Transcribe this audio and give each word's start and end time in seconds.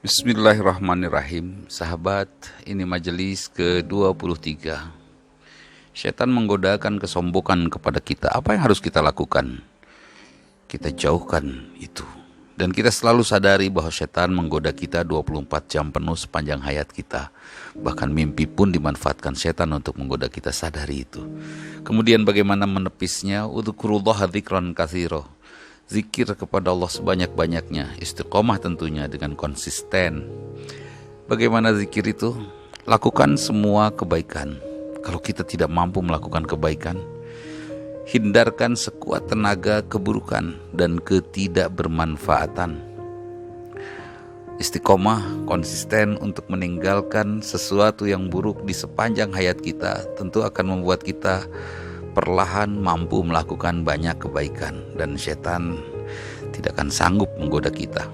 Bismillahirrahmanirrahim. 0.00 1.68
Sahabat, 1.68 2.32
ini 2.64 2.88
majelis 2.88 3.52
ke-23 3.52 4.72
Setan 5.92 6.32
menggodakan 6.32 6.96
kesombongan 6.96 7.68
kepada 7.68 8.00
kita. 8.00 8.32
Apa 8.32 8.56
yang 8.56 8.64
harus 8.64 8.80
kita 8.80 9.04
lakukan? 9.04 9.60
Kita 10.64 10.88
jauhkan 10.88 11.76
itu. 11.76 12.08
Dan 12.56 12.72
kita 12.72 12.88
selalu 12.88 13.20
sadari 13.28 13.68
bahwa 13.68 13.92
setan 13.92 14.32
menggoda 14.32 14.72
kita 14.72 15.04
24 15.04 15.68
jam 15.68 15.92
penuh 15.92 16.16
sepanjang 16.16 16.64
hayat 16.64 16.88
kita. 16.88 17.28
Bahkan 17.76 18.08
mimpi 18.08 18.48
pun 18.48 18.72
dimanfaatkan 18.72 19.36
setan 19.36 19.68
untuk 19.76 20.00
menggoda 20.00 20.32
kita 20.32 20.48
sadari 20.48 21.04
itu. 21.04 21.28
Kemudian 21.84 22.24
bagaimana 22.24 22.64
menepisnya? 22.64 23.44
Udhukurullah 23.44 24.24
dzikran 24.32 24.72
kathiro 24.72 25.28
zikir 25.90 26.30
kepada 26.38 26.70
Allah 26.70 26.86
sebanyak-banyaknya, 26.86 27.98
istiqomah 27.98 28.62
tentunya 28.62 29.10
dengan 29.10 29.34
konsisten. 29.34 30.30
Bagaimana 31.26 31.74
zikir 31.74 32.06
itu? 32.06 32.30
Lakukan 32.86 33.34
semua 33.34 33.90
kebaikan. 33.90 34.62
Kalau 35.02 35.18
kita 35.18 35.42
tidak 35.42 35.66
mampu 35.66 35.98
melakukan 35.98 36.46
kebaikan, 36.46 37.02
hindarkan 38.06 38.78
sekuat 38.78 39.26
tenaga 39.26 39.82
keburukan 39.82 40.54
dan 40.78 41.02
ketidakbermanfaatan. 41.02 42.86
Istiqomah 44.60 45.48
konsisten 45.48 46.20
untuk 46.20 46.44
meninggalkan 46.52 47.40
sesuatu 47.40 48.04
yang 48.04 48.28
buruk 48.28 48.62
di 48.68 48.76
sepanjang 48.76 49.32
hayat 49.32 49.56
kita 49.58 50.04
tentu 50.20 50.44
akan 50.44 50.76
membuat 50.76 51.00
kita 51.00 51.48
perlahan 52.12 52.74
mampu 52.74 53.22
melakukan 53.22 53.86
banyak 53.86 54.18
kebaikan 54.18 54.82
dan 54.98 55.14
setan 55.14 55.78
tidak 56.50 56.76
akan 56.76 56.90
sanggup 56.90 57.30
menggoda 57.38 57.70
kita. 57.70 58.06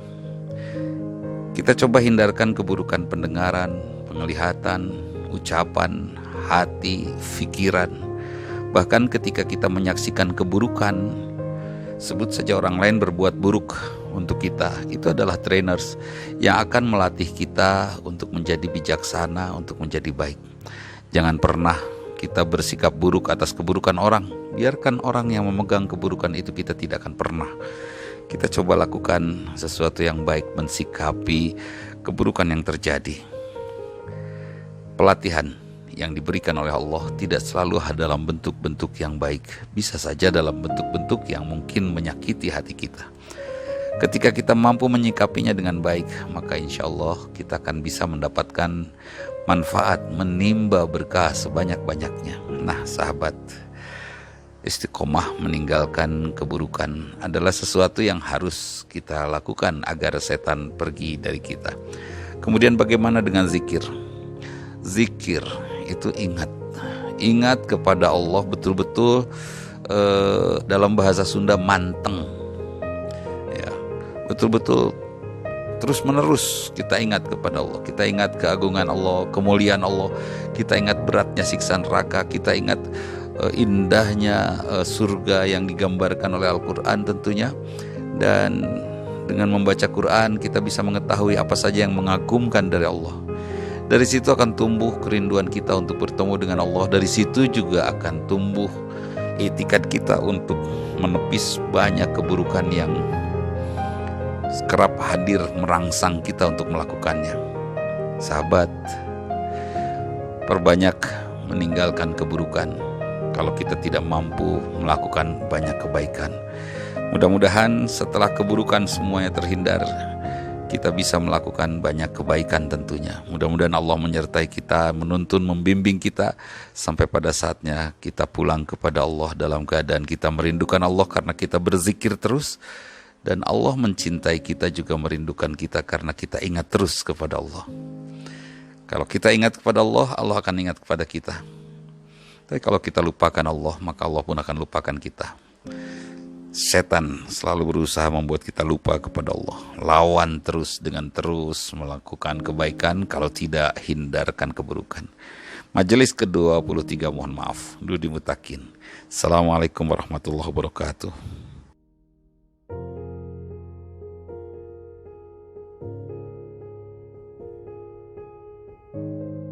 Kita 1.56 1.72
coba 1.72 2.04
hindarkan 2.04 2.52
keburukan 2.52 3.08
pendengaran, 3.08 3.80
penglihatan, 4.12 4.92
ucapan, 5.32 6.12
hati, 6.44 7.08
pikiran. 7.40 7.88
Bahkan 8.76 9.08
ketika 9.08 9.40
kita 9.40 9.72
menyaksikan 9.72 10.36
keburukan, 10.36 11.08
sebut 11.96 12.28
saja 12.28 12.60
orang 12.60 12.76
lain 12.76 12.96
berbuat 13.00 13.40
buruk 13.40 13.72
untuk 14.12 14.44
kita, 14.44 14.68
itu 14.92 15.16
adalah 15.16 15.40
trainers 15.40 15.96
yang 16.36 16.60
akan 16.60 16.92
melatih 16.92 17.28
kita 17.32 17.96
untuk 18.04 18.36
menjadi 18.36 18.68
bijaksana, 18.68 19.56
untuk 19.56 19.80
menjadi 19.80 20.12
baik. 20.12 20.36
Jangan 21.16 21.40
pernah 21.40 21.95
kita 22.16 22.42
bersikap 22.48 22.96
buruk 22.96 23.28
atas 23.28 23.52
keburukan 23.52 24.00
orang. 24.00 24.26
Biarkan 24.56 25.04
orang 25.04 25.28
yang 25.30 25.44
memegang 25.44 25.84
keburukan 25.84 26.32
itu 26.32 26.50
kita 26.50 26.72
tidak 26.72 27.04
akan 27.04 27.14
pernah. 27.14 27.50
Kita 28.26 28.50
coba 28.50 28.88
lakukan 28.88 29.54
sesuatu 29.54 30.02
yang 30.02 30.24
baik 30.24 30.56
mensikapi 30.56 31.54
keburukan 32.02 32.48
yang 32.48 32.64
terjadi. 32.64 33.22
Pelatihan 34.96 35.52
yang 35.96 36.12
diberikan 36.12 36.56
oleh 36.60 36.72
Allah 36.72 37.08
tidak 37.16 37.40
selalu 37.44 37.80
dalam 37.96 38.28
bentuk-bentuk 38.28 38.96
yang 39.00 39.16
baik, 39.16 39.44
bisa 39.72 39.96
saja 39.96 40.32
dalam 40.32 40.60
bentuk-bentuk 40.60 41.24
yang 41.28 41.44
mungkin 41.48 41.92
menyakiti 41.92 42.52
hati 42.52 42.76
kita. 42.76 43.04
Ketika 43.96 44.28
kita 44.28 44.52
mampu 44.52 44.92
menyikapinya 44.92 45.56
dengan 45.56 45.80
baik, 45.80 46.04
maka 46.28 46.60
insya 46.60 46.84
Allah 46.84 47.16
kita 47.32 47.56
akan 47.56 47.80
bisa 47.80 48.04
mendapatkan 48.04 48.84
manfaat, 49.48 50.04
menimba 50.12 50.84
berkah 50.84 51.32
sebanyak-banyaknya. 51.32 52.36
Nah, 52.60 52.84
sahabat, 52.84 53.32
istiqomah 54.68 55.40
meninggalkan 55.40 56.36
keburukan 56.36 57.16
adalah 57.24 57.48
sesuatu 57.48 58.04
yang 58.04 58.20
harus 58.20 58.84
kita 58.92 59.24
lakukan 59.32 59.80
agar 59.88 60.20
setan 60.20 60.76
pergi 60.76 61.16
dari 61.16 61.40
kita. 61.40 61.72
Kemudian 62.44 62.76
bagaimana 62.76 63.24
dengan 63.24 63.48
zikir? 63.48 63.80
Zikir 64.84 65.40
itu 65.88 66.12
ingat, 66.20 66.52
ingat 67.16 67.64
kepada 67.64 68.12
Allah 68.12 68.44
betul-betul 68.44 69.24
eh, 69.88 70.60
dalam 70.68 70.92
bahasa 70.92 71.24
Sunda 71.24 71.56
manteng 71.56 72.45
betul-betul 74.26 74.94
terus 75.76 76.00
menerus 76.02 76.72
kita 76.72 76.96
ingat 76.96 77.28
kepada 77.28 77.60
Allah. 77.60 77.80
Kita 77.84 78.08
ingat 78.08 78.40
keagungan 78.40 78.88
Allah 78.88 79.28
kemuliaan 79.30 79.84
Allah. 79.84 80.08
Kita 80.56 80.76
ingat 80.76 81.04
beratnya 81.04 81.44
siksa 81.44 81.76
neraka. 81.80 82.24
Kita 82.24 82.56
ingat 82.56 82.80
uh, 83.40 83.52
indahnya 83.52 84.60
uh, 84.66 84.84
surga 84.84 85.44
yang 85.44 85.68
digambarkan 85.68 86.32
oleh 86.32 86.48
Al-Qur'an 86.48 87.04
tentunya. 87.04 87.52
Dan 88.16 88.64
dengan 89.28 89.52
membaca 89.52 89.84
Quran 89.90 90.40
kita 90.40 90.62
bisa 90.64 90.80
mengetahui 90.80 91.36
apa 91.36 91.52
saja 91.52 91.84
yang 91.84 91.92
mengagumkan 91.92 92.72
dari 92.72 92.88
Allah. 92.88 93.12
Dari 93.86 94.02
situ 94.02 94.34
akan 94.34 94.58
tumbuh 94.58 94.98
kerinduan 94.98 95.46
kita 95.46 95.76
untuk 95.78 96.02
bertemu 96.02 96.34
dengan 96.42 96.58
Allah. 96.64 96.90
Dari 96.90 97.06
situ 97.06 97.46
juga 97.46 97.86
akan 97.94 98.26
tumbuh 98.26 98.70
etikat 99.36 99.86
kita 99.86 100.18
untuk 100.18 100.56
menepis 100.98 101.60
banyak 101.70 102.08
keburukan 102.16 102.66
yang 102.72 102.90
kerap 104.64 104.96
hadir 104.96 105.44
merangsang 105.60 106.24
kita 106.24 106.48
untuk 106.48 106.72
melakukannya. 106.72 107.36
Sahabat, 108.16 108.72
perbanyak 110.48 110.96
meninggalkan 111.52 112.16
keburukan 112.16 112.72
kalau 113.36 113.52
kita 113.52 113.76
tidak 113.84 114.00
mampu 114.00 114.56
melakukan 114.80 115.36
banyak 115.52 115.76
kebaikan. 115.76 116.32
Mudah-mudahan 117.12 117.84
setelah 117.84 118.32
keburukan 118.32 118.88
semuanya 118.88 119.30
terhindar, 119.30 119.84
kita 120.66 120.90
bisa 120.90 121.20
melakukan 121.22 121.78
banyak 121.78 122.10
kebaikan 122.10 122.66
tentunya. 122.66 123.22
Mudah-mudahan 123.30 123.76
Allah 123.76 123.96
menyertai 124.00 124.50
kita, 124.50 124.90
menuntun, 124.90 125.46
membimbing 125.46 126.02
kita 126.02 126.34
sampai 126.74 127.06
pada 127.06 127.30
saatnya 127.30 127.94
kita 128.02 128.26
pulang 128.26 128.66
kepada 128.66 129.06
Allah 129.06 129.36
dalam 129.38 129.62
keadaan 129.62 130.02
kita 130.02 130.32
merindukan 130.34 130.82
Allah 130.82 131.06
karena 131.06 131.32
kita 131.36 131.62
berzikir 131.62 132.18
terus 132.18 132.58
dan 133.26 133.42
Allah 133.42 133.74
mencintai 133.74 134.38
kita 134.38 134.70
juga 134.70 134.94
merindukan 134.94 135.50
kita 135.50 135.82
karena 135.82 136.14
kita 136.14 136.38
ingat 136.38 136.70
terus 136.70 137.02
kepada 137.02 137.42
Allah. 137.42 137.66
Kalau 138.86 139.02
kita 139.02 139.34
ingat 139.34 139.58
kepada 139.58 139.82
Allah, 139.82 140.14
Allah 140.14 140.38
akan 140.38 140.54
ingat 140.62 140.78
kepada 140.78 141.02
kita. 141.02 141.42
Tapi 142.46 142.62
kalau 142.62 142.78
kita 142.78 143.02
lupakan 143.02 143.42
Allah, 143.42 143.74
maka 143.82 144.06
Allah 144.06 144.22
pun 144.22 144.38
akan 144.38 144.56
lupakan 144.62 144.94
kita. 144.94 145.34
Setan 146.54 147.26
selalu 147.26 147.74
berusaha 147.74 148.06
membuat 148.06 148.46
kita 148.46 148.62
lupa 148.62 148.94
kepada 149.02 149.34
Allah. 149.34 149.58
Lawan 149.82 150.38
terus 150.38 150.78
dengan 150.78 151.10
terus 151.10 151.74
melakukan 151.74 152.38
kebaikan, 152.38 153.10
kalau 153.10 153.26
tidak 153.26 153.74
hindarkan 153.82 154.54
keburukan. 154.54 155.10
Majelis 155.74 156.14
ke-23 156.14 157.10
mohon 157.10 157.34
maaf, 157.34 157.74
dulu 157.82 157.98
dimutakin. 157.98 158.70
Assalamualaikum 159.10 159.82
warahmatullahi 159.82 160.46
wabarakatuh. 160.46 161.45